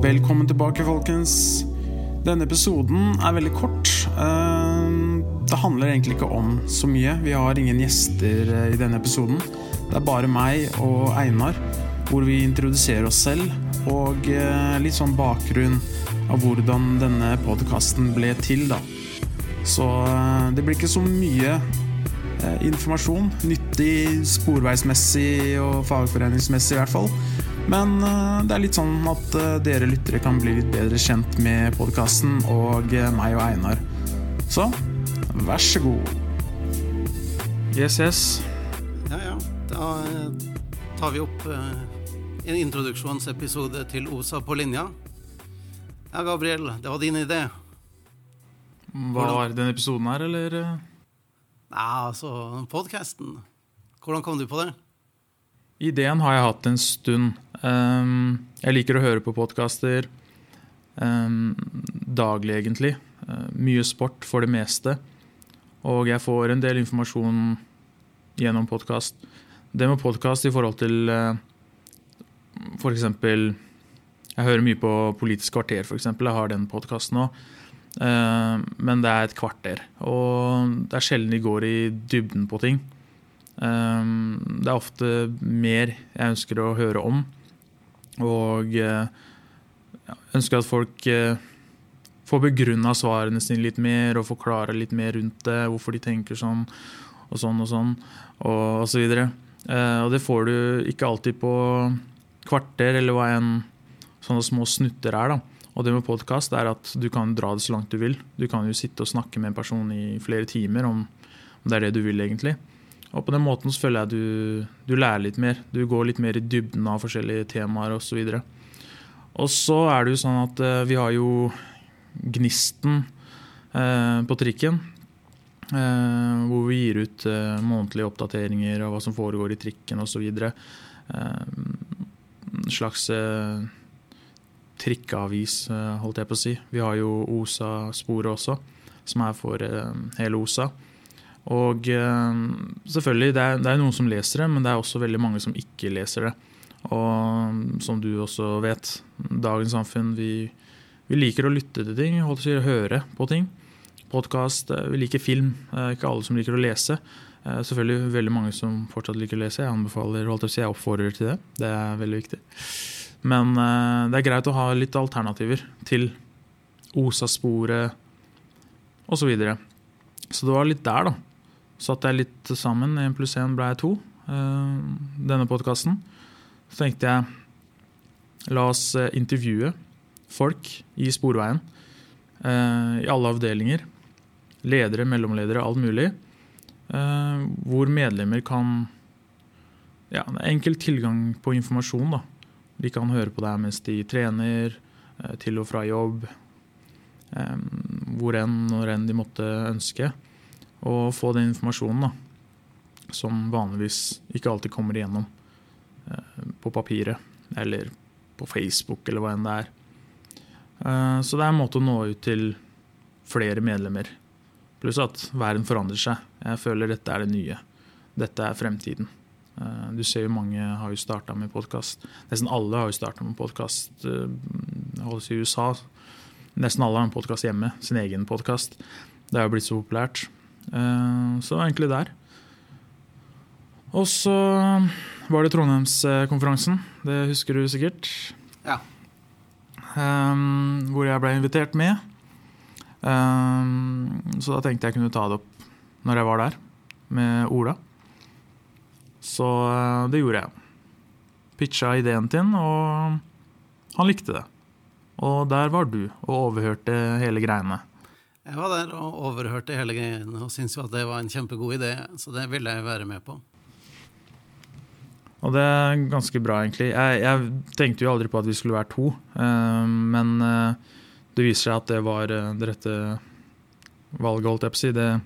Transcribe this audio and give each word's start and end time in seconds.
Velkommen 0.00 0.46
tilbake, 0.48 0.80
folkens. 0.80 1.60
Denne 2.24 2.46
episoden 2.46 3.18
er 3.20 3.34
veldig 3.36 3.50
kort. 3.52 3.90
Eh, 4.08 4.86
det 5.44 5.58
handler 5.60 5.90
egentlig 5.90 6.14
ikke 6.14 6.28
om 6.32 6.54
så 6.64 6.88
mye. 6.88 7.18
Vi 7.20 7.34
har 7.36 7.58
ingen 7.60 7.82
gjester 7.82 8.48
eh, 8.48 8.70
i 8.72 8.78
denne 8.80 8.96
episoden. 8.96 9.36
Det 9.90 9.98
er 9.98 10.06
bare 10.06 10.30
meg 10.30 10.78
og 10.80 11.10
Einar, 11.20 11.58
hvor 12.08 12.24
vi 12.24 12.38
introduserer 12.46 13.10
oss 13.10 13.18
selv 13.26 13.44
og 13.92 14.24
eh, 14.32 14.78
litt 14.80 14.96
sånn 14.96 15.12
bakgrunn 15.18 15.76
av 16.32 16.40
hvordan 16.46 16.94
denne 17.02 17.34
podkasten 17.44 18.14
ble 18.16 18.32
til, 18.40 18.70
da. 18.72 18.80
Så 19.68 19.84
det 20.56 20.64
blir 20.64 20.78
ikke 20.78 20.88
så 20.88 21.04
mye 21.04 21.58
informasjon. 22.64 23.28
Nyttig 23.44 24.24
sporveismessig 24.32 25.60
og 25.60 25.84
fagforeningsmessig, 25.92 26.78
i 26.78 26.80
hvert 26.80 26.96
fall. 26.96 27.12
Men 27.70 28.00
det 28.48 28.54
er 28.56 28.62
litt 28.64 28.74
sånn 28.74 29.04
at 29.06 29.34
dere 29.62 29.86
lyttere 29.86 30.18
kan 30.22 30.40
bli 30.42 30.56
litt 30.56 30.72
bedre 30.74 30.98
kjent 30.98 31.38
med 31.42 31.76
podkasten 31.78 32.40
og 32.50 32.90
meg 33.14 33.36
og 33.36 33.42
Einar. 33.44 33.78
Så 34.50 34.66
vær 35.46 35.62
så 35.62 35.78
god. 35.84 36.10
Yes, 37.78 38.00
yes. 38.02 38.22
Ja, 39.06 39.20
ja. 39.22 39.36
Da 39.70 40.02
tar 40.98 41.14
vi 41.14 41.22
opp 41.22 41.46
en 41.46 42.58
introduksjonsepisode 42.58 43.84
til 43.92 44.10
OSA 44.10 44.42
på 44.42 44.58
linja. 44.58 44.88
Ja, 46.10 46.26
Gabriel, 46.26 46.72
det 46.82 46.90
var 46.90 46.98
din 46.98 47.22
idé. 47.22 47.44
Hva 48.90 49.30
var 49.30 49.54
den 49.54 49.70
episoden 49.70 50.10
her, 50.10 50.26
eller? 50.26 50.60
Nei, 51.70 51.90
altså 52.10 52.66
podkasten. 52.72 53.38
Hvordan 54.02 54.26
kom 54.26 54.42
du 54.42 54.48
på 54.50 54.58
det? 54.64 54.72
Ideen 55.80 56.20
har 56.20 56.34
jeg 56.36 56.44
hatt 56.44 56.66
en 56.68 56.80
stund. 56.80 57.36
Um, 57.64 58.48
jeg 58.60 58.76
liker 58.76 58.98
å 58.98 59.04
høre 59.04 59.22
på 59.24 59.32
podkaster 59.32 60.08
um, 61.00 61.54
daglig, 62.04 62.58
egentlig. 62.58 62.94
Uh, 63.24 63.48
mye 63.56 63.84
sport 63.88 64.26
for 64.28 64.44
det 64.44 64.52
meste. 64.52 64.98
Og 65.88 66.10
jeg 66.10 66.20
får 66.20 66.52
en 66.52 66.60
del 66.60 66.82
informasjon 66.82 67.56
gjennom 68.40 68.68
podkast. 68.68 69.16
Det 69.72 69.88
med 69.88 70.02
podkast 70.02 70.44
i 70.44 70.52
forhold 70.52 70.76
til 70.82 71.08
uh, 71.08 71.40
f.eks. 72.76 73.08
Jeg 74.36 74.46
hører 74.46 74.66
mye 74.66 74.80
på 74.84 74.94
Politisk 75.16 75.56
kvarter, 75.56 75.88
f.eks. 75.88 76.10
Jeg 76.12 76.36
har 76.36 76.52
den 76.52 76.68
podkasten 76.68 77.22
nå. 77.22 77.30
Uh, 77.96 78.60
men 78.76 79.00
det 79.00 79.16
er 79.16 79.30
et 79.30 79.38
kvarter. 79.38 79.80
Og 80.04 80.76
det 80.92 81.00
er 81.00 81.08
sjelden 81.08 81.32
de 81.32 81.40
går 81.48 81.70
i 81.72 81.76
dybden 81.88 82.44
på 82.52 82.60
ting. 82.68 82.84
Um, 83.60 84.40
det 84.64 84.70
er 84.70 84.76
ofte 84.76 85.10
mer 85.40 85.92
jeg 85.92 86.32
ønsker 86.32 86.62
å 86.62 86.72
høre 86.78 87.02
om. 87.04 87.22
Og 88.24 88.72
jeg 88.72 89.08
ønsker 90.36 90.60
at 90.60 90.68
folk 90.68 91.06
uh, 91.12 91.36
får 92.28 92.44
begrunna 92.46 92.94
svarene 92.96 93.42
sine 93.42 93.64
litt 93.66 93.80
mer 93.82 94.20
og 94.20 94.28
forklare 94.30 94.76
litt 94.76 94.94
mer 94.96 95.14
rundt 95.18 95.44
det. 95.46 95.62
Hvorfor 95.68 95.96
de 95.96 96.02
tenker 96.04 96.38
sånn 96.38 96.64
og 97.30 97.38
sånn 97.38 97.62
og 97.62 97.68
sånn, 97.70 97.94
og 98.42 98.86
osv. 98.86 99.04
Og, 99.06 99.20
uh, 99.70 100.00
og 100.06 100.14
det 100.14 100.22
får 100.24 100.48
du 100.48 100.56
ikke 100.90 101.06
alltid 101.06 101.38
på 101.42 101.52
kvarter, 102.48 102.96
eller 102.98 103.14
hva 103.14 103.28
enn 103.36 103.52
sånne 104.24 104.44
små 104.44 104.66
snutter 104.68 105.14
er. 105.14 105.36
da. 105.36 105.60
Og 105.76 105.86
det 105.86 105.94
med 105.94 106.04
podkast 106.04 106.52
er 106.56 106.72
at 106.72 106.94
du 106.98 107.06
kan 107.12 107.36
dra 107.36 107.52
det 107.54 107.64
så 107.64 107.76
langt 107.76 107.92
du 107.92 108.00
vil. 108.00 108.16
Du 108.36 108.48
kan 108.50 108.66
jo 108.66 108.76
sitte 108.76 109.04
og 109.04 109.12
snakke 109.12 109.40
med 109.40 109.52
en 109.52 109.60
person 109.60 109.92
i 109.94 110.18
flere 110.22 110.48
timer 110.48 110.88
om 110.88 111.04
det 111.64 111.76
er 111.76 111.86
det 111.86 111.94
du 111.96 112.02
vil, 112.02 112.20
egentlig. 112.24 112.56
Og 113.10 113.24
på 113.26 113.32
den 113.34 113.42
måten 113.42 113.72
så 113.74 113.86
føler 113.86 114.04
jeg 114.04 114.10
du, 114.12 114.66
du 114.86 114.94
lærer 114.94 115.24
litt 115.24 115.38
mer. 115.42 115.58
Du 115.74 115.82
går 115.88 116.10
litt 116.10 116.20
mer 116.22 116.36
i 116.38 116.44
dybden 116.44 116.86
av 116.86 117.02
forskjellige 117.02 117.48
temaer 117.56 117.96
osv. 117.96 118.20
Og, 118.22 118.42
og 119.42 119.50
så 119.50 119.80
er 119.90 120.06
det 120.06 120.14
jo 120.14 120.22
sånn 120.22 120.38
at 120.44 120.62
eh, 120.62 120.86
vi 120.90 120.98
har 120.98 121.10
jo 121.16 121.50
Gnisten 122.20 123.02
eh, 123.74 124.20
på 124.26 124.36
trikken. 124.38 124.78
Eh, 125.70 126.38
hvor 126.50 126.68
vi 126.68 126.78
gir 126.84 127.02
ut 127.02 127.26
månedlige 127.66 128.06
oppdateringer 128.06 128.86
av 128.86 128.94
hva 128.94 129.02
som 129.02 129.14
foregår 129.16 129.54
i 129.54 129.58
trikken 129.58 130.02
osv. 130.02 130.22
En 131.10 132.70
slags 132.70 133.08
trikkeavis, 134.80 135.54
holdt 136.02 136.18
jeg 136.22 136.30
på 136.30 136.36
å 136.38 136.40
si. 136.40 136.54
Vi 136.72 136.82
har 136.82 136.94
jo 136.98 137.10
OSA-sporet 137.38 138.30
også, 138.32 138.56
som 139.12 139.26
er 139.26 139.34
for 139.36 139.62
hele 140.18 140.40
OSA. 140.40 140.70
Og 141.48 141.86
selvfølgelig, 142.84 143.32
det 143.34 143.42
er, 143.42 143.60
det 143.62 143.70
er 143.72 143.78
noen 143.80 143.94
som 143.96 144.08
leser 144.10 144.44
det, 144.44 144.48
men 144.52 144.64
det 144.64 144.72
er 144.72 144.80
også 144.80 145.00
veldig 145.00 145.20
mange 145.22 145.40
som 145.42 145.54
ikke 145.56 145.92
leser 145.92 146.28
det. 146.28 146.34
Og 146.92 147.80
som 147.84 148.00
du 148.00 148.10
også 148.22 148.58
vet, 148.64 148.92
dagens 149.16 149.72
samfunn, 149.76 150.12
vi, 150.16 150.50
vi 151.08 151.18
liker 151.18 151.48
å 151.48 151.52
lytte 151.52 151.84
til 151.84 151.96
ting, 151.96 152.20
holdt 152.24 152.46
å 152.48 152.60
høre 152.64 153.02
på 153.16 153.28
ting. 153.30 153.48
Podkast, 154.10 154.72
vi 154.90 155.00
liker 155.04 155.22
film. 155.22 155.52
Ikke 155.92 156.08
alle 156.08 156.26
som 156.26 156.38
liker 156.38 156.56
å 156.56 156.60
lese. 156.60 156.98
Selvfølgelig 157.44 158.12
veldig 158.12 158.32
mange 158.34 158.52
som 158.56 158.82
fortsatt 158.92 159.18
liker 159.18 159.38
å 159.38 159.44
lese. 159.44 159.62
Jeg 159.64 159.72
anbefaler, 159.72 160.28
holdt 160.28 160.48
jeg, 160.48 160.64
jeg 160.64 160.72
oppfordrer 160.72 161.14
til 161.16 161.32
det. 161.32 161.38
Det 161.60 161.70
er 161.70 162.00
veldig 162.00 162.20
viktig. 162.20 162.40
Men 163.30 163.54
det 163.54 164.20
er 164.20 164.26
greit 164.26 164.48
å 164.48 164.56
ha 164.56 164.70
litt 164.76 164.96
alternativer 164.96 165.64
til 165.88 166.10
OSA-sporet 167.00 167.96
osv. 169.10 169.20
Så, 169.20 169.26
videre. 169.26 169.56
så 170.30 170.46
det 170.46 170.54
var 170.54 170.68
litt 170.68 170.84
der, 170.86 171.10
da 171.10 171.29
satt 171.80 172.04
jeg 172.06 172.18
litt 172.18 172.52
sammen. 172.58 172.98
Én 173.00 173.14
pluss 173.16 173.36
én 173.40 173.56
ble 173.58 173.72
to. 173.80 173.94
Denne 174.28 175.46
podkasten. 175.50 175.96
Så 176.70 176.84
tenkte 176.84 177.08
jeg 177.08 178.52
la 178.54 178.68
oss 178.70 178.92
intervjue 179.16 179.72
folk 180.30 180.68
i 181.00 181.10
Sporveien. 181.12 181.58
I 182.44 183.08
alle 183.10 183.32
avdelinger. 183.34 183.82
Ledere, 184.64 185.08
mellomledere, 185.08 185.64
alt 185.64 185.80
mulig. 185.80 186.10
Hvor 186.90 187.90
medlemmer 187.90 188.44
kan 188.44 188.88
Ja, 190.10 190.24
enkel 190.42 190.74
tilgang 190.74 191.36
på 191.38 191.54
informasjon. 191.54 192.10
da. 192.10 192.20
De 192.82 192.90
kan 192.90 193.08
høre 193.10 193.30
på 193.30 193.44
deg 193.44 193.60
mens 193.62 193.78
de 193.86 194.02
trener, 194.02 194.74
til 195.38 195.58
og 195.60 195.68
fra 195.68 195.84
jobb. 195.86 196.24
Hvor 197.30 198.34
enn, 198.34 198.66
når 198.72 198.88
enn 198.94 199.06
de 199.06 199.14
måtte 199.14 199.44
ønske 199.70 200.12
og 200.86 201.14
få 201.14 201.32
den 201.36 201.50
informasjonen 201.50 202.06
da, 202.06 202.10
som 203.12 203.50
vanligvis 203.52 204.20
ikke 204.32 204.50
alltid 204.52 204.72
kommer 204.72 204.96
igjennom 204.96 205.26
eh, 206.08 206.48
på 206.62 206.72
papiret 206.72 207.18
eller 207.58 207.90
på 208.40 208.48
Facebook 208.48 209.08
eller 209.08 209.24
hva 209.24 209.34
enn 209.34 209.46
det 209.46 209.56
er. 209.60 209.70
Eh, 210.80 211.20
så 211.26 211.36
det 211.36 211.44
er 211.44 211.52
en 211.52 211.60
måte 211.60 211.80
å 211.80 211.84
nå 211.84 211.98
ut 212.12 212.22
til 212.24 212.54
flere 213.28 213.62
medlemmer. 213.64 214.08
Pluss 214.80 215.00
at 215.02 215.26
verden 215.36 215.66
forandrer 215.68 216.00
seg. 216.00 216.26
Jeg 216.40 216.62
føler 216.62 216.90
dette 216.90 217.12
er 217.12 217.26
det 217.26 217.34
nye. 217.34 217.58
Dette 218.18 218.46
er 218.46 218.56
fremtiden. 218.56 219.10
Eh, 219.60 219.86
du 219.98 220.04
ser 220.06 220.24
jo 220.24 220.32
mange 220.32 220.64
har 220.80 220.94
jo 220.94 221.00
starta 221.00 221.36
med 221.36 221.52
podkast. 221.52 222.08
Nesten 222.32 222.48
alle 222.48 222.80
har 222.80 222.88
jo 222.88 222.96
starta 222.96 223.26
med 223.26 223.36
podkast. 223.38 224.06
I 224.06 225.40
USA 225.42 225.74
nesten 226.60 226.84
alle 226.84 226.98
har 226.98 227.08
en 227.08 227.14
podkast 227.14 227.44
hjemme. 227.44 227.74
Sin 227.84 228.00
egen 228.00 228.26
podkast. 228.28 228.78
Det 229.30 229.38
er 229.38 229.46
jo 229.46 229.52
blitt 229.52 229.68
så 229.68 229.78
populært. 229.82 230.28
Eh, 230.68 231.40
så 231.44 231.60
egentlig 231.64 231.88
der. 231.90 232.12
Og 233.96 234.06
så 234.06 234.34
var 235.30 235.42
det 235.42 235.52
Trondheimskonferansen. 235.54 236.78
Det 237.06 237.24
husker 237.32 237.58
du 237.58 237.66
sikkert. 237.70 238.08
Ja. 238.66 238.78
Um, 239.96 240.92
hvor 240.94 241.08
jeg 241.08 241.22
ble 241.22 241.34
invitert 241.38 241.74
med. 241.78 241.98
Um, 243.02 244.20
så 244.38 244.54
da 244.54 244.68
tenkte 244.68 244.86
jeg 244.90 244.98
kunne 244.98 245.10
ta 245.10 245.24
det 245.30 245.40
opp 245.40 245.48
når 246.06 246.20
jeg 246.20 246.28
var 246.28 246.40
der, 246.40 246.54
med 247.12 247.50
Ola. 247.52 247.74
Så 249.20 249.46
det 250.12 250.22
gjorde 250.22 250.44
jeg. 250.44 250.64
Pitcha 251.60 251.92
ideen 252.00 252.28
til 252.32 252.54
og 252.56 253.18
han 253.98 254.08
likte 254.08 254.32
det. 254.32 254.44
Og 255.20 255.44
der 255.50 255.68
var 255.72 255.90
du 255.90 256.06
og 256.24 256.34
overhørte 256.36 256.94
hele 257.20 257.42
greiene. 257.44 257.82
Jeg 258.48 258.56
var 258.56 258.72
der 258.72 258.92
og 258.96 259.18
overhørte 259.28 259.76
hele 259.76 259.92
greien 259.92 260.30
og 260.32 260.48
syntes 260.52 260.78
jo 260.78 260.86
at 260.86 260.92
det 260.94 261.04
var 261.04 261.20
en 261.20 261.28
kjempegod 261.28 261.76
idé, 261.76 261.92
så 262.16 262.32
det 262.32 262.46
ville 262.48 262.72
jeg 262.72 262.86
være 262.86 263.08
med 263.08 263.20
på. 263.24 263.36
Og 265.40 265.52
det 265.54 265.60
er 265.64 266.06
ganske 266.12 266.40
bra, 266.44 266.60
egentlig. 266.64 266.90
Jeg, 266.92 267.20
jeg 267.20 267.76
tenkte 267.76 268.04
jo 268.04 268.12
aldri 268.12 268.28
på 268.32 268.40
at 268.40 268.48
vi 268.48 268.56
skulle 268.56 268.76
være 268.76 268.90
to, 268.92 269.10
uh, 269.40 269.86
men 269.88 270.34
uh, 270.44 270.96
det 271.36 271.46
viser 271.46 271.70
seg 271.70 271.76
at 271.78 271.92
det 271.92 272.00
var 272.04 272.32
uh, 272.32 272.52
det 272.60 272.68
rette 272.72 272.96
valget, 274.20 274.48
holdt 274.50 274.66
jeg 274.66 274.74
på 274.74 274.80
å 274.80 274.82
si. 274.82 274.92
Det 274.96 275.06
er 275.06 275.20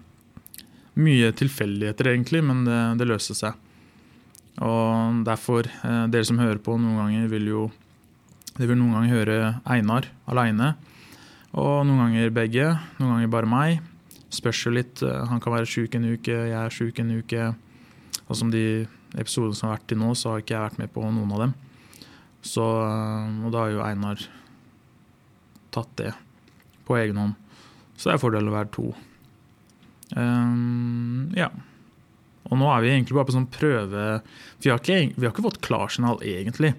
mye 1.03 1.31
tilfeldigheter, 1.35 2.11
egentlig, 2.13 2.43
men 2.47 2.63
det, 2.67 2.81
det 3.01 3.09
løste 3.11 3.35
seg. 3.39 3.59
Og 4.63 5.23
derfor, 5.27 5.67
dere 5.83 6.27
som 6.27 6.39
hører 6.39 6.61
på 6.63 6.77
noen 6.79 7.01
ganger, 7.01 7.31
vil 7.33 7.49
jo 7.51 7.63
Dere 8.55 8.69
vil 8.71 8.79
noen 8.79 8.93
ganger 8.95 9.11
høre 9.11 9.39
Einar 9.67 10.05
aleine. 10.31 10.69
Og 11.55 11.85
noen 11.87 12.01
ganger 12.09 12.33
begge, 12.35 12.71
noen 12.99 13.13
ganger 13.15 13.31
bare 13.31 13.51
meg. 13.51 13.83
Spørs 14.35 14.65
jo 14.67 14.73
litt. 14.75 15.03
Eh, 15.07 15.23
han 15.31 15.43
kan 15.43 15.55
være 15.55 15.71
sjuk 15.71 15.95
en 15.95 16.09
uke, 16.11 16.35
jeg 16.35 16.59
er 16.59 16.75
sjuk 16.75 16.99
en 16.99 17.13
uke. 17.15 17.53
Og 18.25 18.39
som 18.39 18.51
de 18.51 18.87
episodene 19.15 19.55
som 19.55 19.69
har 19.69 19.77
vært 19.77 19.87
til 19.93 20.01
nå, 20.01 20.11
så 20.19 20.33
har 20.33 20.43
ikke 20.43 20.57
jeg 20.57 20.67
vært 20.67 20.81
med 20.83 20.93
på 20.95 21.05
noen 21.05 21.35
av 21.37 21.45
dem. 21.45 21.55
Så, 22.45 22.65
eh, 22.65 23.37
og 23.47 23.55
da 23.55 23.63
har 23.63 23.75
jo 23.75 23.85
Einar 23.87 24.25
tatt 25.75 25.95
det 26.01 26.11
på 26.87 26.99
egen 26.99 27.21
hånd. 27.23 27.37
Så 27.95 28.11
det 28.11 28.17
er 28.17 28.25
fordel 28.25 28.51
å 28.51 28.57
være 28.57 28.73
to. 28.75 28.89
Um, 30.15 31.31
ja. 31.39 31.49
Og 32.51 32.59
nå 32.59 32.67
er 32.71 32.83
vi 32.83 32.91
egentlig 32.93 33.17
bare 33.17 33.27
på 33.31 33.35
sånn 33.35 33.49
prøve 33.51 34.03
Vi 34.61 34.69
har 34.69 34.79
ikke, 34.79 35.15
vi 35.17 35.25
har 35.25 35.33
ikke 35.33 35.47
fått 35.47 35.63
klarsignal, 35.65 36.21
egentlig. 36.21 36.75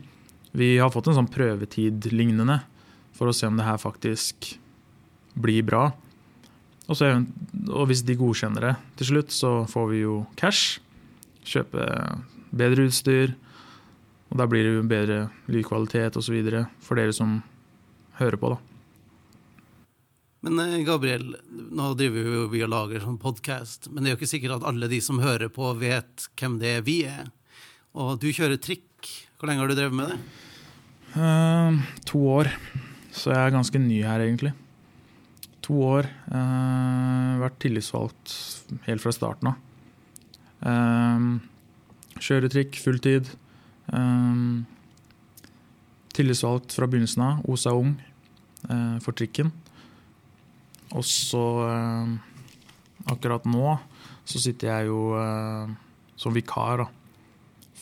Vi 0.55 0.75
har 0.77 0.91
fått 0.93 1.09
en 1.09 1.17
sånn 1.17 1.31
prøvetid 1.31 2.11
lignende 2.13 2.61
for 3.15 3.31
å 3.31 3.35
se 3.35 3.47
om 3.49 3.57
det 3.57 3.65
her 3.65 3.79
faktisk 3.81 4.53
blir 5.35 5.65
bra. 5.67 5.89
Og, 6.85 6.97
så, 6.97 7.09
og 7.71 7.89
hvis 7.89 8.03
de 8.05 8.17
godkjenner 8.19 8.69
det 8.69 8.75
til 8.99 9.11
slutt, 9.13 9.33
så 9.33 9.51
får 9.69 9.89
vi 9.91 10.03
jo 10.03 10.19
cash. 10.39 10.79
Kjøpe 11.45 11.87
bedre 12.55 12.87
utstyr. 12.89 13.35
Og 14.31 14.39
da 14.41 14.47
blir 14.49 14.65
det 14.65 14.77
jo 14.77 14.85
bedre 14.89 15.19
lydkvalitet 15.51 16.17
osv. 16.19 16.37
for 16.83 16.99
dere 16.99 17.13
som 17.15 17.39
hører 18.19 18.39
på, 18.41 18.53
da. 18.55 18.61
Men 20.45 20.61
eh, 20.61 20.83
Gabriel, 20.85 21.33
nå 21.49 21.93
driver 21.97 22.21
vi, 22.21 22.41
vi 22.53 22.63
og 22.65 22.69
lager 22.69 23.01
sånn 23.01 23.17
podkast, 23.21 23.89
men 23.89 24.03
det 24.03 24.11
er 24.11 24.13
jo 24.13 24.19
ikke 24.19 24.29
sikkert 24.29 24.59
at 24.59 24.67
alle 24.69 24.89
de 24.91 24.99
som 25.01 25.21
hører 25.23 25.49
på, 25.53 25.71
vet 25.81 26.27
hvem 26.37 26.59
det 26.61 26.75
er 26.77 26.85
vi 26.85 26.99
er. 27.09 27.31
Og 27.97 28.19
du 28.21 28.27
kjører 28.29 28.61
trikk. 28.61 28.83
Hvor 29.39 29.49
lenge 29.49 29.63
har 29.63 29.71
du 29.71 29.77
drevet 29.77 29.97
med 29.97 30.11
det? 30.13 30.19
Uh, 31.15 31.81
to 32.05 32.21
år. 32.29 32.51
Så 33.15 33.31
jeg 33.31 33.39
er 33.39 33.55
ganske 33.55 33.79
ny 33.79 34.01
her, 34.03 34.21
egentlig. 34.21 34.51
To 35.65 35.79
år. 35.81 36.09
Uh, 36.29 37.41
vært 37.41 37.57
tillitsvalgt 37.63 38.35
helt 38.85 39.03
fra 39.03 39.13
starten 39.15 39.51
av. 39.51 39.61
Uh, 40.65 41.41
kjører 42.21 42.51
trikk 42.53 42.77
fulltid. 42.81 43.31
Uh, 43.89 44.61
tillitsvalgt 46.15 46.75
fra 46.77 46.89
begynnelsen 46.89 47.25
av. 47.25 47.41
Osa 47.49 47.73
Ung 47.75 47.95
uh, 48.69 48.97
for 49.01 49.17
trikken. 49.17 49.49
Og 50.93 51.03
så 51.07 51.43
uh, 51.65 52.15
Akkurat 53.05 53.43
nå 53.45 53.75
så 54.25 54.39
sitter 54.41 54.71
jeg 54.71 54.87
jo 54.89 55.11
uh, 55.13 55.69
som 56.17 56.33
vikar 56.35 56.79
da, 56.83 56.87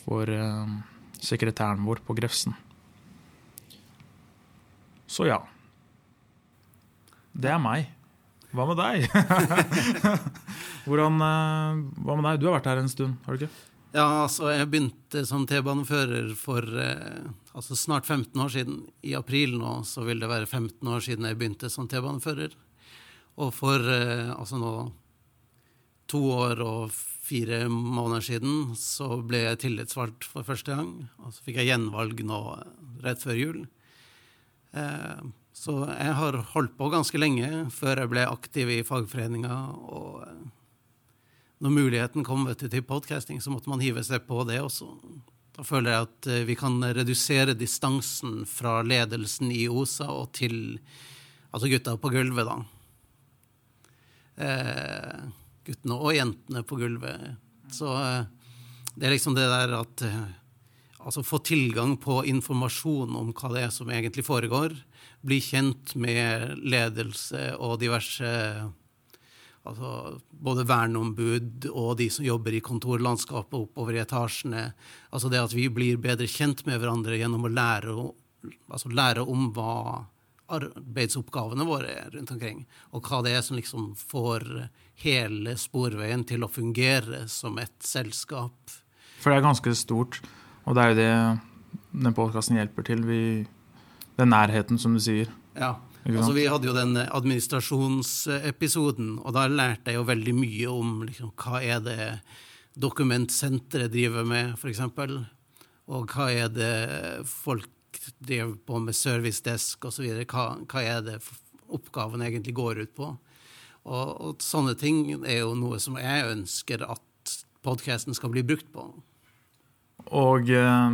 for 0.02 0.28
eh, 0.28 0.74
sekretæren 1.22 1.84
vår 1.86 2.02
på 2.04 2.16
Grefsen. 2.18 2.56
Så 5.06 5.28
ja. 5.30 5.38
Det 7.34 7.50
er 7.50 7.60
meg. 7.62 7.90
Hva 8.54 8.66
med 8.70 8.78
deg? 8.78 9.08
Hvordan, 10.86 11.18
hva 11.18 12.14
med 12.18 12.26
deg? 12.28 12.40
Du 12.40 12.48
har 12.48 12.60
vært 12.60 12.68
her 12.70 12.82
en 12.82 12.90
stund, 12.92 13.16
har 13.26 13.34
du 13.34 13.44
ikke? 13.44 13.54
Ja, 13.94 14.24
altså 14.24 14.48
jeg 14.50 14.66
begynte 14.72 15.20
som 15.26 15.44
T-banefører 15.46 16.32
for 16.34 16.66
eh, 16.82 17.26
altså 17.54 17.76
snart 17.78 18.08
15 18.08 18.40
år 18.42 18.50
siden. 18.50 18.80
I 19.06 19.12
april 19.14 19.54
nå 19.60 19.76
så 19.86 20.02
vil 20.06 20.18
det 20.22 20.30
være 20.30 20.48
15 20.50 20.90
år 20.90 21.04
siden 21.06 21.28
jeg 21.28 21.38
begynte 21.38 21.70
som 21.70 21.86
T-banefører. 21.90 22.56
Og 23.38 23.52
for 23.54 23.86
eh, 23.94 24.32
altså 24.34 24.58
nå 24.58 24.72
to 26.10 26.24
år 26.34 26.62
og 26.62 26.90
fire 26.94 27.64
måneder 27.70 28.26
siden 28.26 28.74
så 28.78 29.20
ble 29.22 29.44
jeg 29.44 29.62
tillitsvalgt 29.62 30.26
for 30.26 30.46
første 30.46 30.74
gang. 30.74 30.90
Og 31.22 31.30
så 31.36 31.46
fikk 31.46 31.62
jeg 31.62 31.70
gjenvalg 31.70 32.18
nå 32.26 32.40
rett 33.06 33.22
før 33.22 33.38
jul. 33.38 33.62
Eh, 34.74 35.22
så 35.54 35.76
jeg 35.86 36.16
har 36.18 36.36
holdt 36.52 36.74
på 36.78 36.90
ganske 36.92 37.20
lenge 37.20 37.48
før 37.72 38.02
jeg 38.02 38.10
ble 38.10 38.26
aktiv 38.26 38.72
i 38.74 38.82
fagforeninga. 38.86 39.58
Og 39.94 40.24
eh, 40.26 40.42
når 41.64 41.76
muligheten 41.78 42.26
kom 42.26 42.44
du, 42.48 42.54
til 42.58 42.84
podcasting, 42.84 43.40
så 43.40 43.54
måtte 43.54 43.70
man 43.70 43.82
hive 43.84 44.02
seg 44.04 44.26
på 44.26 44.42
det 44.48 44.58
også. 44.64 44.90
Da 45.54 45.62
føler 45.62 45.94
jeg 45.94 46.08
at 46.08 46.30
vi 46.48 46.56
kan 46.58 46.82
redusere 46.82 47.54
distansen 47.54 48.42
fra 48.50 48.80
ledelsen 48.82 49.52
i 49.54 49.68
OSA 49.70 50.10
og 50.10 50.32
til 50.34 50.80
altså 51.54 51.70
gutta 51.70 51.94
på 52.02 52.10
gulvet, 52.10 52.50
da 52.50 52.58
eh, 54.36 55.26
guttene 55.66 55.98
og 55.98 56.14
jentene 56.16 56.62
på 56.66 56.78
gulvet. 56.80 57.34
Så 57.72 57.90
eh, 57.98 58.24
det 58.94 59.08
er 59.08 59.14
liksom 59.14 59.36
det 59.36 59.50
der 59.50 59.78
at 59.82 60.08
eh, 60.08 60.24
Altså 61.04 61.20
få 61.20 61.36
tilgang 61.44 61.98
på 62.00 62.22
informasjon 62.24 63.10
om 63.18 63.26
hva 63.36 63.48
det 63.52 63.66
er 63.66 63.72
som 63.74 63.90
egentlig 63.92 64.22
foregår. 64.24 64.72
Bli 65.24 65.40
kjent 65.40 65.94
med 65.96 66.58
ledelse 66.60 67.54
og 67.56 67.78
diverse 67.82 68.32
altså 69.64 70.20
Både 70.28 70.66
verneombud 70.68 71.70
og 71.70 71.94
de 71.96 72.10
som 72.12 72.26
jobber 72.26 72.52
i 72.52 72.60
kontorlandskapet 72.64 73.56
oppover 73.56 73.96
i 73.96 74.02
etasjene. 74.02 74.66
Altså 75.08 75.30
det 75.32 75.40
at 75.40 75.54
vi 75.56 75.70
blir 75.72 76.00
bedre 76.02 76.28
kjent 76.28 76.66
med 76.68 76.82
hverandre 76.82 77.16
gjennom 77.16 77.46
å 77.48 77.52
lære, 77.52 77.94
altså 78.68 78.92
lære 78.92 79.24
om 79.24 79.46
hva 79.56 80.04
arbeidsoppgavene 80.52 81.64
våre 81.64 81.94
er 81.94 82.12
rundt 82.12 82.34
omkring. 82.34 82.64
Og 82.92 83.08
hva 83.08 83.22
det 83.24 83.32
er 83.38 83.44
som 83.46 83.56
liksom 83.56 83.94
får 83.96 84.44
hele 85.04 85.56
Sporveien 85.60 86.26
til 86.28 86.44
å 86.44 86.52
fungere 86.52 87.24
som 87.32 87.56
et 87.62 87.74
selskap. 87.84 88.76
For 89.22 89.32
det 89.32 89.40
er 89.40 89.48
ganske 89.48 89.74
stort, 89.78 90.20
og 90.68 90.76
det 90.76 90.84
er 90.84 90.92
jo 90.92 91.00
det 91.00 91.12
den 92.04 92.16
podkasten 92.16 92.58
hjelper 92.58 92.86
til. 92.86 93.04
Vi, 93.08 93.22
den 94.18 94.28
nærheten, 94.32 94.78
som 94.80 94.94
du 94.96 95.00
sier. 95.02 95.28
Ja. 95.58 95.72
Altså, 96.04 96.32
vi 96.36 96.50
hadde 96.50 96.66
jo 96.68 96.74
den 96.76 96.96
administrasjonsepisoden, 97.00 99.18
og 99.24 99.30
da 99.36 99.42
lærte 99.48 99.90
jeg 99.90 99.96
jo 99.96 100.10
veldig 100.10 100.34
mye 100.36 100.66
om 100.68 101.02
liksom, 101.08 101.30
hva 101.40 101.56
er 101.64 101.80
det 101.84 102.20
dokumentsenteret 102.76 103.92
driver 103.92 104.24
med, 104.28 104.54
f.eks. 104.58 104.80
Og 105.88 106.12
hva 106.12 106.26
er 106.32 106.48
det 106.52 106.76
folk 107.28 107.70
driver 108.18 108.56
på 108.66 108.78
med 108.84 108.94
servicedesk 108.96 109.84
osv. 109.88 110.04
Hva, 110.28 110.44
hva 110.68 110.80
er 110.82 111.00
det 111.06 111.18
oppgaven 111.72 112.22
egentlig 112.26 112.54
går 112.56 112.78
ut 112.84 112.94
på? 112.96 113.06
Og, 113.84 114.20
og, 114.20 114.44
sånne 114.44 114.74
ting 114.80 115.10
er 115.22 115.42
jo 115.42 115.54
noe 115.58 115.80
som 115.82 115.98
jeg 116.00 116.28
ønsker 116.30 116.86
at 116.88 117.34
podkasten 117.64 118.16
skal 118.16 118.32
bli 118.32 118.44
brukt 118.46 118.70
på. 118.72 118.86
Og, 120.04 120.50
eh, 120.52 120.90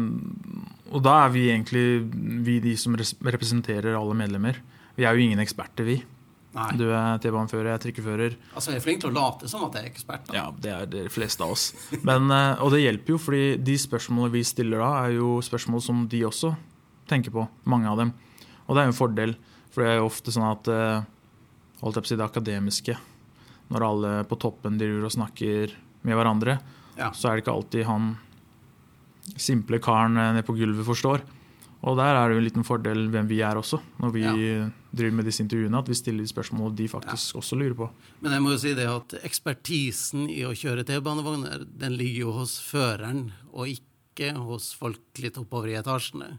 og, 0.90 1.02
da 1.06 1.16
er 1.24 1.34
vi 1.34 1.48
egentlig 1.48 1.84
vi 2.46 2.58
de 2.62 2.76
som 2.78 2.96
representerer 2.98 3.94
alle 3.94 4.16
medlemmer. 4.18 4.58
Vi 4.96 5.06
er 5.06 5.16
jo 5.16 5.24
ingen 5.24 5.42
eksperter, 5.42 5.86
vi. 5.86 6.00
Nei. 6.50 6.70
Du 6.74 6.88
er 6.90 7.20
T-banefører, 7.22 7.68
jeg 7.68 7.78
er 7.78 7.82
trikkefører. 7.84 8.32
Altså, 8.58 8.72
Jeg 8.72 8.80
er 8.80 8.82
flink 8.82 9.04
til 9.04 9.12
å 9.12 9.14
late 9.14 9.46
som 9.50 9.62
at 9.68 9.76
jeg 9.78 9.86
er 9.86 9.92
ekspert. 9.92 10.24
Da. 10.26 10.34
Ja, 10.34 10.46
det 10.50 10.72
er 10.74 10.88
de 10.90 11.04
fleste 11.12 11.46
av 11.46 11.54
oss. 11.54 11.68
Men, 12.02 12.26
eh, 12.34 12.62
og 12.64 12.72
det 12.74 12.82
hjelper 12.82 13.14
jo, 13.14 13.20
fordi 13.22 13.44
de 13.62 13.76
spørsmålene 13.78 14.34
vi 14.34 14.42
stiller 14.46 14.82
da, 14.82 14.90
er 15.04 15.14
jo 15.20 15.38
spørsmål 15.46 15.84
som 15.84 16.02
de 16.10 16.24
også 16.26 16.56
tenker 17.10 17.30
på, 17.34 17.46
mange 17.70 17.86
av 17.90 18.02
dem. 18.02 18.10
Og 18.66 18.74
det 18.74 18.82
er 18.82 18.90
jo 18.90 18.94
en 18.94 18.98
fordel, 18.98 19.36
for 19.70 19.84
det 19.84 19.92
er 19.92 20.00
jo 20.00 20.08
ofte 20.10 20.34
sånn 20.34 20.48
at 20.48 20.72
eh, 20.74 21.06
holdt 21.84 22.00
jeg 22.00 22.02
på 22.02 22.08
å 22.08 22.10
si 22.10 22.18
det 22.18 22.26
akademiske 22.26 22.96
Når 23.70 23.86
alle 23.86 24.10
på 24.26 24.38
toppen 24.42 24.78
driver 24.78 25.06
og 25.06 25.14
snakker 25.14 25.76
med 26.02 26.18
hverandre, 26.18 26.58
ja. 26.98 27.12
så 27.14 27.30
er 27.30 27.38
det 27.38 27.44
ikke 27.44 27.54
alltid 27.54 27.86
han 27.86 28.10
simple 29.36 29.80
karen 29.82 30.18
eh, 30.18 30.32
nede 30.36 30.46
på 30.46 30.56
gulvet 30.58 30.86
forstår. 30.86 31.24
Og 31.80 31.96
der 31.96 32.12
er 32.12 32.28
det 32.28 32.36
jo 32.36 32.40
en 32.42 32.44
liten 32.44 32.66
fordel 32.66 33.06
hvem 33.08 33.28
vi 33.30 33.38
er 33.40 33.56
også, 33.56 33.78
når 34.02 34.10
vi 34.12 34.24
ja. 34.26 34.66
driver 34.92 35.14
med 35.16 35.24
disse 35.30 35.40
intervjuene. 35.40 35.80
At 35.80 35.88
vi 35.88 35.96
stiller 35.96 36.26
de 36.26 36.32
spørsmål 36.32 36.74
de 36.76 36.88
faktisk 36.92 37.34
ja. 37.34 37.40
også 37.40 37.56
lurer 37.56 37.76
på. 37.78 37.88
Men 38.20 38.36
jeg 38.36 38.44
må 38.44 38.52
jo 38.52 38.58
si 38.60 38.74
det 38.76 38.88
at 38.90 39.16
ekspertisen 39.24 40.26
i 40.28 40.42
å 40.44 40.52
kjøre 40.52 40.84
T-banevogner, 40.88 41.64
den 41.64 41.96
ligger 41.96 42.26
jo 42.26 42.34
hos 42.42 42.58
føreren, 42.60 43.30
og 43.54 43.72
ikke 43.72 44.34
hos 44.36 44.74
folk 44.76 45.22
litt 45.24 45.40
oppover 45.40 45.72
i 45.72 45.78
etasjene. 45.80 46.34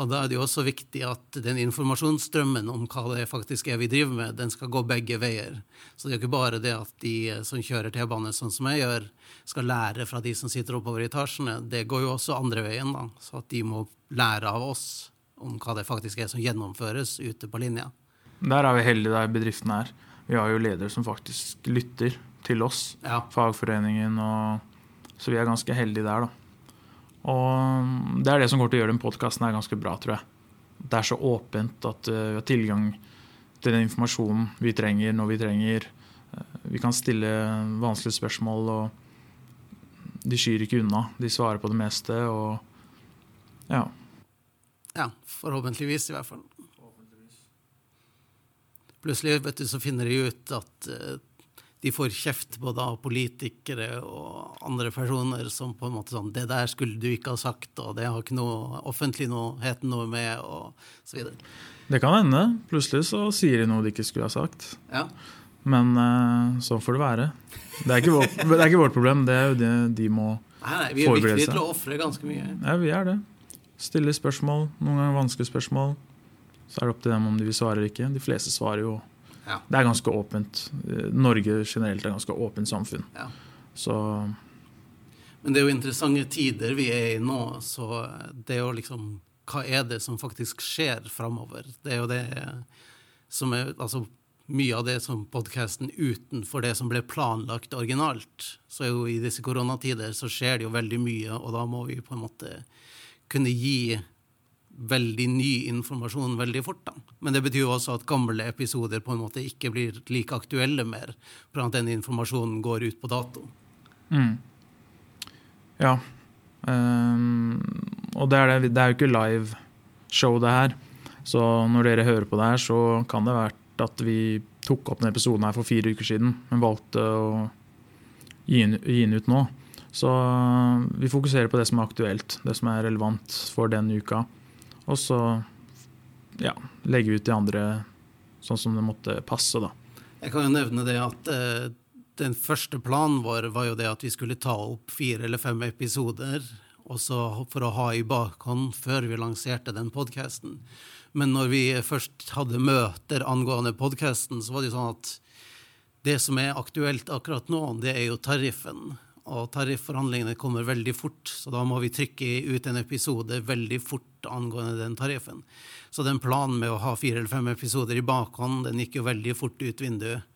Og 0.00 0.08
da 0.08 0.22
er 0.22 0.30
det 0.30 0.38
jo 0.38 0.44
også 0.46 0.62
viktig 0.64 1.02
at 1.04 1.36
den 1.44 1.58
informasjonsstrømmen 1.66 2.70
om 2.72 2.86
hva 2.88 3.02
det 3.12 3.26
faktisk 3.28 3.68
er 3.68 3.80
vi 3.82 3.90
driver 3.92 4.14
med, 4.16 4.38
den 4.38 4.52
skal 4.52 4.70
gå 4.72 4.80
begge 4.88 5.18
veier. 5.20 5.58
Så 5.96 6.08
det 6.08 6.14
er 6.14 6.16
jo 6.16 6.22
ikke 6.22 6.32
bare 6.32 6.60
det 6.64 6.72
at 6.72 6.92
de 7.04 7.16
som 7.44 7.60
kjører 7.60 7.92
T-bane 7.92 8.32
sånn 8.32 8.54
som 8.54 8.70
jeg 8.70 8.80
gjør, 8.80 9.08
skal 9.52 9.68
lære 9.68 10.06
fra 10.08 10.22
de 10.24 10.32
som 10.38 10.48
sitter 10.52 10.78
oppover 10.78 11.04
i 11.04 11.10
etasjene. 11.10 11.58
Det 11.68 11.84
går 11.90 12.06
jo 12.06 12.14
også 12.14 12.38
andre 12.38 12.64
veien, 12.64 12.94
da. 12.96 13.04
Så 13.20 13.42
at 13.42 13.50
de 13.52 13.60
må 13.68 13.84
lære 14.16 14.48
av 14.48 14.64
oss 14.70 14.86
om 15.42 15.58
hva 15.60 15.76
det 15.76 15.84
faktisk 15.88 16.22
er 16.22 16.32
som 16.32 16.40
gjennomføres 16.40 17.18
ute 17.20 17.50
på 17.50 17.60
linja. 17.60 17.90
Der 18.40 18.64
er 18.64 18.78
vi 18.78 18.86
heldige 18.86 19.12
der 19.12 19.32
bedriften 19.34 19.74
er. 19.76 19.92
Vi 20.26 20.38
har 20.38 20.48
jo 20.48 20.60
ledere 20.62 20.88
som 20.90 21.04
faktisk 21.04 21.68
lytter 21.68 22.16
til 22.46 22.64
oss, 22.64 22.96
ja. 23.04 23.20
fagforeningen, 23.30 24.16
og 24.18 25.18
så 25.20 25.34
vi 25.34 25.38
er 25.38 25.46
ganske 25.46 25.76
heldige 25.76 26.06
der, 26.06 26.24
da. 26.24 26.41
Og 27.30 28.22
det 28.24 28.32
er 28.32 28.42
det 28.42 28.50
som 28.50 28.58
går 28.62 28.70
til 28.70 28.80
å 28.80 28.82
gjøre 28.82 28.94
den 28.94 29.02
podkasten 29.02 29.46
ganske 29.54 29.78
bra, 29.78 29.94
tror 30.02 30.16
jeg. 30.16 30.26
Det 30.82 30.98
er 30.98 31.06
så 31.06 31.18
åpent 31.18 31.86
at 31.86 32.10
eh, 32.10 32.28
vi 32.32 32.38
har 32.40 32.46
tilgang 32.48 32.88
til 33.62 33.76
den 33.76 33.86
informasjonen 33.86 34.48
vi 34.62 34.74
trenger 34.74 35.14
når 35.14 35.30
vi 35.30 35.38
trenger. 35.44 35.86
Eh, 36.34 36.56
vi 36.74 36.82
kan 36.82 36.94
stille 36.96 37.30
vanskelige 37.82 38.18
spørsmål, 38.18 38.72
og 38.74 40.26
de 40.26 40.38
skyr 40.38 40.66
ikke 40.66 40.82
unna. 40.82 41.06
De 41.22 41.30
svarer 41.30 41.62
på 41.62 41.70
det 41.70 41.78
meste, 41.78 42.16
og 42.26 42.58
ja. 43.70 43.84
Ja, 44.98 45.12
forhåpentligvis 45.38 46.10
i 46.10 46.16
hvert 46.16 46.28
fall. 46.28 46.42
Plutselig 49.02 49.40
vet 49.42 49.58
du, 49.58 49.66
så 49.66 49.80
finner 49.82 50.06
de 50.06 50.28
ut 50.28 50.52
at 50.54 50.88
uh, 50.90 51.16
de 51.82 51.90
får 51.92 52.14
kjeft 52.14 52.56
både 52.62 52.78
av 52.78 53.00
politikere 53.02 53.96
og 54.06 54.60
andre 54.62 54.92
personer 54.94 55.48
som 55.50 55.72
på 55.74 55.88
en 55.88 55.96
måte 55.96 56.14
sånn 56.14 56.30
'Det 56.32 56.46
der 56.46 56.66
skulle 56.70 56.98
du 56.98 57.08
ikke 57.10 57.34
ha 57.34 57.36
sagt', 57.36 57.74
og 57.82 57.96
'det 57.96 58.06
har 58.06 58.22
ikke 58.22 58.38
noe 58.38 58.80
offentligheten 58.86 59.90
noe 59.90 60.06
med', 60.06 60.44
og 60.44 60.74
så 61.04 61.16
videre. 61.16 61.34
Det 61.88 62.00
kan 62.00 62.14
hende. 62.22 62.60
Plutselig 62.70 63.10
så 63.10 63.32
sier 63.34 63.58
de 63.58 63.66
noe 63.66 63.82
de 63.82 63.90
ikke 63.90 64.06
skulle 64.06 64.30
ha 64.30 64.30
sagt. 64.30 64.78
Ja. 64.92 65.08
Men 65.64 65.96
uh, 65.98 66.60
sånn 66.62 66.80
får 66.80 66.92
det 66.92 67.02
være. 67.02 67.32
Det 67.82 67.90
er 67.90 67.98
ikke 67.98 68.14
vårt, 68.14 68.36
det 68.48 68.60
er 68.60 68.70
ikke 68.70 68.82
vårt 68.84 68.94
problem, 68.94 69.26
det 69.26 69.34
er 69.34 69.48
jo 69.50 69.54
det 69.54 69.74
de 69.98 70.08
må 70.08 70.38
Nei, 70.62 70.78
nei, 70.78 70.92
vi 70.94 71.04
er 71.04 71.18
viktige 71.18 71.50
til 71.50 71.58
å 71.58 71.70
ofre 71.72 71.98
ganske 71.98 72.22
mye. 72.22 72.46
Ja, 72.62 72.76
vi 72.78 72.90
er 72.94 73.04
det. 73.04 73.18
Stille 73.82 74.12
spørsmål, 74.14 74.68
noen 74.78 75.00
ganger 75.00 75.16
vanskelige 75.18 75.50
spørsmål. 75.50 75.96
Så 76.70 76.78
er 76.78 76.86
det 76.86 76.94
opp 76.94 77.02
til 77.02 77.10
dem 77.10 77.26
om 77.26 77.34
de 77.34 77.48
vil 77.48 77.56
svare 77.56 77.80
eller 77.80 77.90
ikke. 77.90 78.06
De 78.14 78.22
fleste 78.22 78.54
svarer 78.54 78.84
jo. 78.84 79.00
Ja. 79.46 79.58
Det 79.68 79.78
er 79.78 79.88
ganske 79.88 80.10
åpent. 80.10 80.62
Norge 81.12 81.62
generelt 81.64 82.04
er 82.04 82.10
et 82.10 82.14
ganske 82.14 82.32
åpent 82.32 82.68
samfunn. 82.68 83.04
Ja. 83.16 83.28
Så 83.74 83.94
Men 85.42 85.52
det 85.52 85.60
er 85.60 85.66
jo 85.66 85.74
interessante 85.74 86.24
tider 86.30 86.74
vi 86.78 86.90
er 86.92 87.16
i 87.16 87.20
nå, 87.22 87.58
så 87.64 88.04
det 88.32 88.58
er 88.58 88.64
jo 88.66 88.72
liksom 88.78 89.20
Hva 89.50 89.64
er 89.66 89.82
det 89.84 89.98
som 90.04 90.20
faktisk 90.20 90.62
skjer 90.62 91.08
framover? 91.10 91.66
Det 91.82 91.92
er 91.92 92.02
jo 92.02 92.10
det 92.10 92.24
som 93.32 93.52
er 93.56 93.72
Altså 93.78 94.04
mye 94.52 94.76
av 94.76 94.84
det 94.84 95.00
som 95.00 95.24
podkasten 95.30 95.90
utenfor 95.96 96.62
det 96.62 96.74
som 96.76 96.88
ble 96.90 97.00
planlagt 97.06 97.74
originalt. 97.74 98.58
Så 98.68 98.88
jo 98.90 99.04
i 99.08 99.18
disse 99.22 99.42
koronatider 99.44 100.12
så 100.16 100.28
skjer 100.28 100.58
det 100.58 100.66
jo 100.66 100.72
veldig 100.74 100.98
mye, 101.00 101.36
og 101.38 101.54
da 101.54 101.62
må 101.66 101.84
vi 101.88 102.00
på 102.04 102.16
en 102.16 102.24
måte 102.24 102.50
kunne 103.32 103.52
gi 103.52 103.96
veldig 104.72 105.26
ny 105.30 105.50
informasjon 105.70 106.38
veldig 106.38 106.62
fort. 106.64 106.80
da. 106.84 106.94
Men 107.20 107.36
det 107.36 107.42
betyr 107.44 107.64
jo 107.64 107.74
også 107.74 107.98
at 107.98 108.06
gamle 108.08 108.46
episoder 108.48 109.00
på 109.00 109.14
en 109.14 109.22
måte 109.22 109.44
ikke 109.44 109.70
blir 109.74 110.00
like 110.10 110.34
aktuelle 110.34 110.84
mer, 110.84 111.14
for 111.52 111.66
at 111.66 111.76
den 111.76 111.90
informasjonen 111.92 112.62
går 112.62 112.88
ut 112.88 113.00
på 113.00 113.12
dato. 113.12 113.46
mm. 114.10 114.38
Ja. 115.82 115.98
Um, 116.62 117.58
og 118.14 118.28
det 118.30 118.38
er, 118.38 118.60
det, 118.60 118.70
det 118.70 118.82
er 118.82 118.92
jo 118.92 118.94
ikke 118.94 119.10
live 119.10 119.56
show, 120.12 120.38
det 120.38 120.50
her. 120.50 120.76
Så 121.26 121.40
når 121.70 121.88
dere 121.88 122.06
hører 122.06 122.26
på 122.28 122.38
det 122.38 122.50
her, 122.52 122.60
så 122.62 122.78
kan 123.10 123.26
det 123.26 123.34
være 123.34 123.58
at 123.82 124.04
vi 124.04 124.42
tok 124.62 124.92
opp 124.92 125.00
denne 125.00 125.10
episoden 125.10 125.46
her 125.46 125.56
for 125.56 125.66
fire 125.66 125.90
uker 125.90 126.06
siden, 126.06 126.36
men 126.50 126.62
valgte 126.62 127.02
å 127.02 127.48
gi 128.46 128.62
den 128.62 129.16
ut 129.16 129.30
nå. 129.30 129.46
Så 129.92 130.08
vi 131.02 131.10
fokuserer 131.10 131.50
på 131.52 131.58
det 131.58 131.66
som 131.68 131.80
er 131.80 131.88
aktuelt, 131.88 132.38
det 132.46 132.54
som 132.56 132.70
er 132.72 132.86
relevant 132.86 133.34
for 133.52 133.72
den 133.72 133.90
uka. 133.92 134.22
Og 134.90 134.98
så 134.98 135.18
ja, 136.42 136.54
legge 136.82 137.16
ut 137.16 137.26
de 137.26 137.34
andre 137.34 137.62
sånn 138.42 138.58
som 138.58 138.74
det 138.76 138.84
måtte 138.84 139.20
passe, 139.26 139.60
da. 139.62 139.70
Jeg 140.22 140.34
kan 140.34 140.46
jo 140.46 140.54
nevne 140.54 140.84
det 140.86 140.98
at 141.02 141.30
eh, 141.30 141.68
den 142.20 142.34
første 142.38 142.78
planen 142.82 143.22
vår 143.24 143.50
var 143.54 143.70
jo 143.70 143.78
det 143.78 143.88
at 143.90 144.04
vi 144.04 144.10
skulle 144.12 144.38
ta 144.38 144.54
opp 144.54 144.92
fire 144.94 145.26
eller 145.26 145.40
fem 145.42 145.62
episoder, 145.66 146.42
også 146.82 147.46
for 147.50 147.64
å 147.66 147.72
ha 147.76 147.88
i 147.94 148.04
bakhånd 148.06 148.74
før 148.74 149.06
vi 149.10 149.18
lanserte 149.18 149.74
den 149.74 149.90
podkasten. 149.94 150.58
Men 151.12 151.34
når 151.34 151.50
vi 151.52 151.62
først 151.84 152.32
hadde 152.36 152.60
møter 152.62 153.24
angående 153.28 153.74
podkasten, 153.76 154.42
så 154.42 154.54
var 154.54 154.62
det 154.62 154.72
jo 154.72 154.76
sånn 154.76 154.94
at 154.96 155.12
det 156.02 156.18
som 156.22 156.38
er 156.42 156.58
aktuelt 156.58 157.10
akkurat 157.14 157.50
nå, 157.52 157.62
det 157.82 157.94
er 157.94 158.06
jo 158.08 158.18
tariffen. 158.18 158.96
Og 159.30 159.52
tarifforhandlingene 159.54 160.34
kommer 160.34 160.66
veldig 160.66 160.94
fort, 160.98 161.30
så 161.30 161.52
da 161.54 161.62
må 161.66 161.78
vi 161.82 161.92
trykke 161.94 162.30
ut 162.56 162.66
en 162.66 162.80
episode 162.80 163.38
veldig 163.46 163.78
fort 163.82 164.26
angående 164.26 164.80
den 164.80 164.96
tariffen. 164.98 165.44
Så 165.90 166.02
den 166.02 166.18
planen 166.22 166.58
med 166.58 166.72
å 166.72 166.80
ha 166.82 166.96
fire 166.98 167.20
eller 167.20 167.30
fem 167.30 167.48
episoder 167.52 167.98
i 167.98 168.02
bakhånd, 168.06 168.66
den 168.66 168.80
gikk 168.82 168.98
jo 168.98 169.06
veldig 169.06 169.34
fort 169.38 169.62
ut 169.62 169.82
vinduet. 169.82 170.26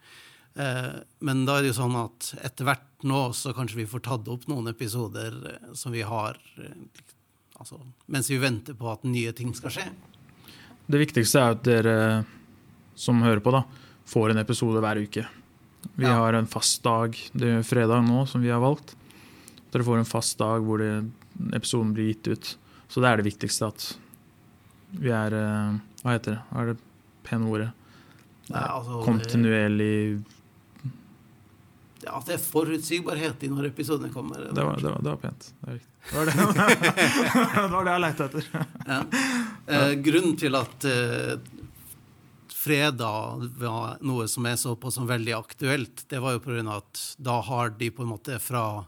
Eh, 0.55 0.93
Men 1.19 1.45
da 1.49 1.59
er 1.59 1.67
det 1.67 1.73
jo 1.75 1.81
sånn 1.83 1.97
at 1.99 2.31
etter 2.47 2.69
hvert 2.69 3.05
nå 3.05 3.27
så 3.37 3.53
kanskje 3.57 3.83
vi 3.83 3.91
får 3.91 4.05
tatt 4.07 4.29
opp 4.33 4.47
noen 4.49 4.71
episoder 4.71 5.35
eh, 5.51 5.73
som 5.77 5.93
vi 5.93 6.05
har 6.07 6.39
eh, 6.63 7.03
altså, 7.59 7.81
mens 8.07 8.31
vi 8.31 8.39
venter 8.41 8.79
på 8.79 8.89
at 8.93 9.05
nye 9.05 9.35
ting 9.37 9.53
skal 9.57 9.75
skje. 9.75 9.89
Det 10.87 11.03
viktigste 11.03 11.43
er 11.43 11.57
at 11.57 11.67
dere 11.67 11.97
som 12.97 13.19
hører 13.21 13.43
på, 13.45 13.53
da, 13.53 13.65
får 14.09 14.33
en 14.33 14.41
episode 14.41 14.81
hver 14.81 15.03
uke. 15.03 15.27
Vi 15.95 16.05
Ja. 16.05 16.15
har 16.19 16.33
en 16.35 16.47
fast 16.47 16.83
dag, 16.83 17.17
det 17.33 17.49
er 17.59 17.63
fredag 17.63 18.03
nå, 18.07 18.27
som 18.29 18.43
vi 18.43 18.49
har 18.51 18.61
valgt. 18.61 18.95
Dere 19.73 19.85
får 19.85 19.99
en 19.99 20.05
fast 20.09 20.39
dag 20.39 20.63
hvor 20.63 20.79
det, 20.79 21.11
episoden 21.55 21.93
blir 21.95 22.13
gitt 22.13 22.29
ut. 22.29 22.57
Så 22.89 23.01
det 23.01 23.09
er 23.11 23.17
det 23.23 23.27
viktigste 23.33 23.67
at 23.67 23.97
vi 24.97 25.11
er 25.11 25.33
eh, 25.35 25.79
Hva 26.03 26.13
heter 26.15 26.37
det? 26.37 26.43
Hva 26.53 26.63
er 26.63 26.67
det 26.73 26.79
pene 27.27 27.49
ordet? 27.51 27.73
Nei, 28.49 28.63
altså, 28.63 29.01
Kontinuerlig 29.05 30.23
det, 32.01 32.13
at 32.13 32.27
det 32.29 32.37
er 32.37 32.43
forutsigbarhet 32.45 33.43
i 33.43 33.49
når 33.51 33.71
episodene 33.73 34.13
kommer. 34.15 34.45
Det 34.55 34.63
var, 34.63 34.77
det 34.79 34.91
var, 34.93 35.01
det 35.03 35.11
var 35.11 35.17
pent. 35.17 35.49
Det, 35.65 35.81
det 36.07 36.15
var 36.15 36.29
det, 36.29 36.35
det 37.57 37.73
var 37.73 37.89
det 37.89 37.95
jeg 37.97 38.03
lette 38.05 38.29
etter. 38.29 38.49
Ja. 38.87 38.99
Eh, 39.67 39.95
grunnen 40.07 40.37
til 40.39 40.55
at 40.61 40.87
eh, 40.87 41.33
fredag 42.67 43.47
var 43.61 44.03
noe 44.03 44.27
som 44.29 44.47
jeg 44.51 44.59
så 44.59 44.75
på 44.79 44.91
som 44.95 45.07
veldig 45.09 45.35
aktuelt, 45.39 46.05
det 46.11 46.21
var 46.23 46.37
jo 46.37 46.43
pga. 46.45 46.67
at 46.77 47.03
da 47.19 47.41
har 47.41 47.71
de 47.79 47.91
på 47.95 48.03
en 48.03 48.13
måte 48.17 48.39
fra 48.43 48.85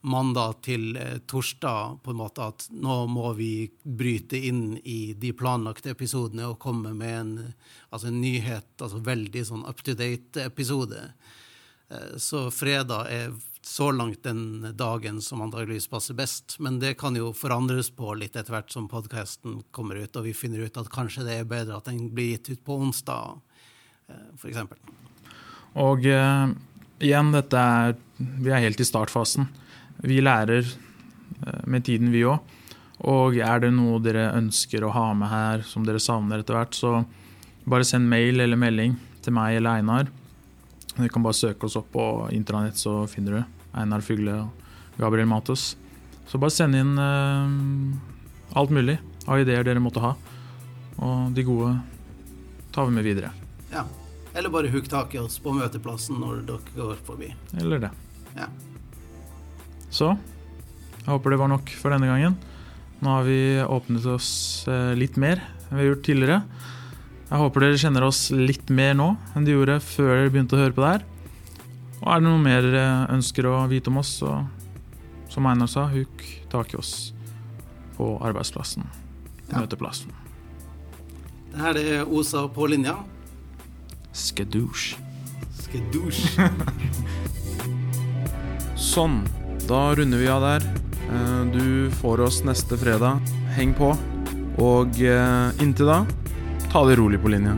mandag 0.00 0.62
til 0.62 0.96
eh, 0.96 1.18
torsdag 1.26 1.98
på 2.04 2.12
en 2.12 2.20
måte 2.20 2.44
at 2.46 2.68
nå 2.70 3.00
må 3.10 3.32
vi 3.38 3.68
bryte 3.82 4.38
inn 4.38 4.78
i 4.84 5.14
de 5.18 5.32
planlagte 5.34 5.90
episodene 5.90 6.46
og 6.46 6.60
komme 6.62 6.94
med 6.94 7.14
en, 7.18 7.32
altså 7.90 8.08
en 8.08 8.20
nyhet, 8.22 8.70
altså 8.78 9.02
veldig 9.02 9.44
sånn 9.48 9.66
up 9.66 9.82
to 9.82 9.96
date-episode. 9.98 11.02
Eh, 11.90 12.14
Så 12.16 12.46
fredag 12.54 13.10
er 13.10 13.34
så 13.68 13.90
langt 13.92 14.22
den 14.22 14.76
dagen 14.76 15.20
som 15.22 15.42
antageligvis 15.44 15.88
passer 15.92 16.16
best. 16.16 16.56
Men 16.58 16.78
det 16.80 16.94
kan 16.98 17.16
jo 17.16 17.34
forandres 17.36 17.90
på 17.92 18.14
litt 18.16 18.36
etter 18.36 18.54
hvert 18.54 18.72
som 18.72 18.88
podkasten 18.88 19.60
kommer 19.76 20.00
ut, 20.00 20.16
og 20.16 20.24
vi 20.24 20.32
finner 20.36 20.64
ut 20.64 20.80
at 20.80 20.88
kanskje 20.92 21.26
det 21.26 21.34
er 21.36 21.50
bedre 21.50 21.76
at 21.76 21.90
den 21.90 22.08
blir 22.16 22.32
gitt 22.32 22.48
ut 22.54 22.62
på 22.64 22.78
onsdag, 22.80 23.36
f.eks. 24.40 24.62
Og 25.78 26.08
uh, 26.08 26.48
igjen, 27.04 27.32
dette 27.34 27.60
er 27.60 27.96
Vi 28.16 28.50
er 28.50 28.64
helt 28.64 28.80
i 28.80 28.86
startfasen. 28.88 29.50
Vi 30.00 30.22
lærer 30.24 30.64
uh, 30.64 31.60
med 31.68 31.84
tiden, 31.84 32.08
vi 32.14 32.24
òg. 32.24 32.56
Og 33.04 33.36
er 33.36 33.60
det 33.62 33.74
noe 33.76 34.00
dere 34.02 34.32
ønsker 34.38 34.82
å 34.82 34.94
ha 34.96 35.12
med 35.14 35.28
her, 35.30 35.62
som 35.68 35.84
dere 35.86 36.00
savner 36.02 36.40
etter 36.40 36.56
hvert, 36.56 36.74
så 36.74 37.04
bare 37.68 37.86
send 37.86 38.08
mail 38.08 38.40
eller 38.40 38.58
melding 38.58 38.96
til 39.22 39.36
meg 39.36 39.60
eller 39.60 39.76
Einar. 39.76 40.08
Du 40.96 41.06
kan 41.12 41.22
bare 41.22 41.36
søke 41.36 41.68
oss 41.68 41.76
opp 41.78 41.92
på 41.92 42.08
intranett, 42.34 42.80
så 42.80 43.04
finner 43.06 43.36
du 43.36 43.57
Einar 43.76 44.04
Fygle 44.04 44.34
og 44.44 44.98
Gabriel 44.98 45.28
Matos. 45.30 45.72
Så 46.28 46.40
bare 46.40 46.52
send 46.54 46.76
inn 46.76 46.96
eh, 47.00 48.56
alt 48.58 48.72
mulig 48.74 48.98
av 49.28 49.40
ideer 49.42 49.64
dere 49.66 49.82
måtte 49.82 50.02
ha. 50.04 50.14
Og 50.98 51.32
de 51.36 51.44
gode 51.46 51.74
tar 52.74 52.88
vi 52.88 52.96
med 52.96 53.06
videre. 53.06 53.32
Ja. 53.72 53.84
Eller 54.36 54.52
bare 54.52 54.70
hugg 54.70 54.88
tak 54.90 55.14
i 55.16 55.20
oss 55.22 55.38
på 55.42 55.54
møteplassen 55.56 56.18
når 56.20 56.42
dere 56.48 56.74
går 56.76 56.98
forbi. 57.06 57.30
Eller 57.58 57.86
det. 57.86 57.92
Ja. 58.36 58.48
Så 59.90 60.12
jeg 60.12 61.08
håper 61.14 61.32
det 61.32 61.40
var 61.40 61.50
nok 61.52 61.70
for 61.80 61.94
denne 61.94 62.10
gangen. 62.10 62.36
Nå 63.00 63.14
har 63.14 63.24
vi 63.24 63.38
åpnet 63.62 64.04
oss 64.10 64.30
eh, 64.68 64.92
litt 64.98 65.16
mer 65.20 65.40
enn 65.68 65.76
vi 65.78 65.82
har 65.82 65.90
gjort 65.92 66.04
tidligere. 66.08 66.40
Jeg 67.28 67.40
håper 67.42 67.64
dere 67.64 67.80
kjenner 67.80 68.04
oss 68.06 68.20
litt 68.32 68.70
mer 68.72 68.94
nå 68.98 69.12
enn 69.36 69.46
de 69.46 69.54
gjorde 69.54 69.78
før 69.84 70.14
dere 70.14 70.32
begynte 70.32 70.56
å 70.56 70.62
høre 70.62 70.76
på 70.76 70.84
det 70.84 70.92
her. 70.96 71.06
Og 71.98 72.06
er 72.12 72.20
det 72.20 72.28
noe 72.28 72.38
mer 72.42 72.62
dere 72.62 72.86
ønsker 73.14 73.48
å 73.50 73.56
vite 73.70 73.90
om 73.90 73.98
oss, 74.02 74.12
så 74.20 74.36
som 75.28 75.46
Einar 75.50 75.68
sa, 75.68 75.86
huk 75.90 76.22
tak 76.50 76.72
i 76.74 76.78
oss 76.80 77.12
på 77.98 78.14
arbeidsplassen. 78.24 78.86
Ja. 79.50 79.60
Møteplassen. 79.62 80.14
Det 81.52 81.60
her 81.62 81.78
er 81.80 82.12
Osa 82.14 82.46
på 82.52 82.68
linja. 82.70 82.94
Skedouche. 84.14 84.96
Skedouche. 85.58 86.48
Sånn, 88.78 89.20
da 89.68 89.88
runder 89.98 90.22
vi 90.22 90.28
av 90.30 90.44
der. 90.44 90.68
Eh, 91.08 91.42
Du 91.54 91.90
får 92.00 92.20
oss 92.28 92.42
neste 92.46 92.78
fredag. 92.78 93.20
Heng 93.56 93.74
på. 93.74 93.90
Og 94.62 95.00
eh, 95.02 95.62
inntil 95.64 95.90
da, 95.90 96.02
ta 96.72 96.84
det 96.88 96.98
rolig 97.00 97.20
på 97.22 97.32
linja. 97.34 97.56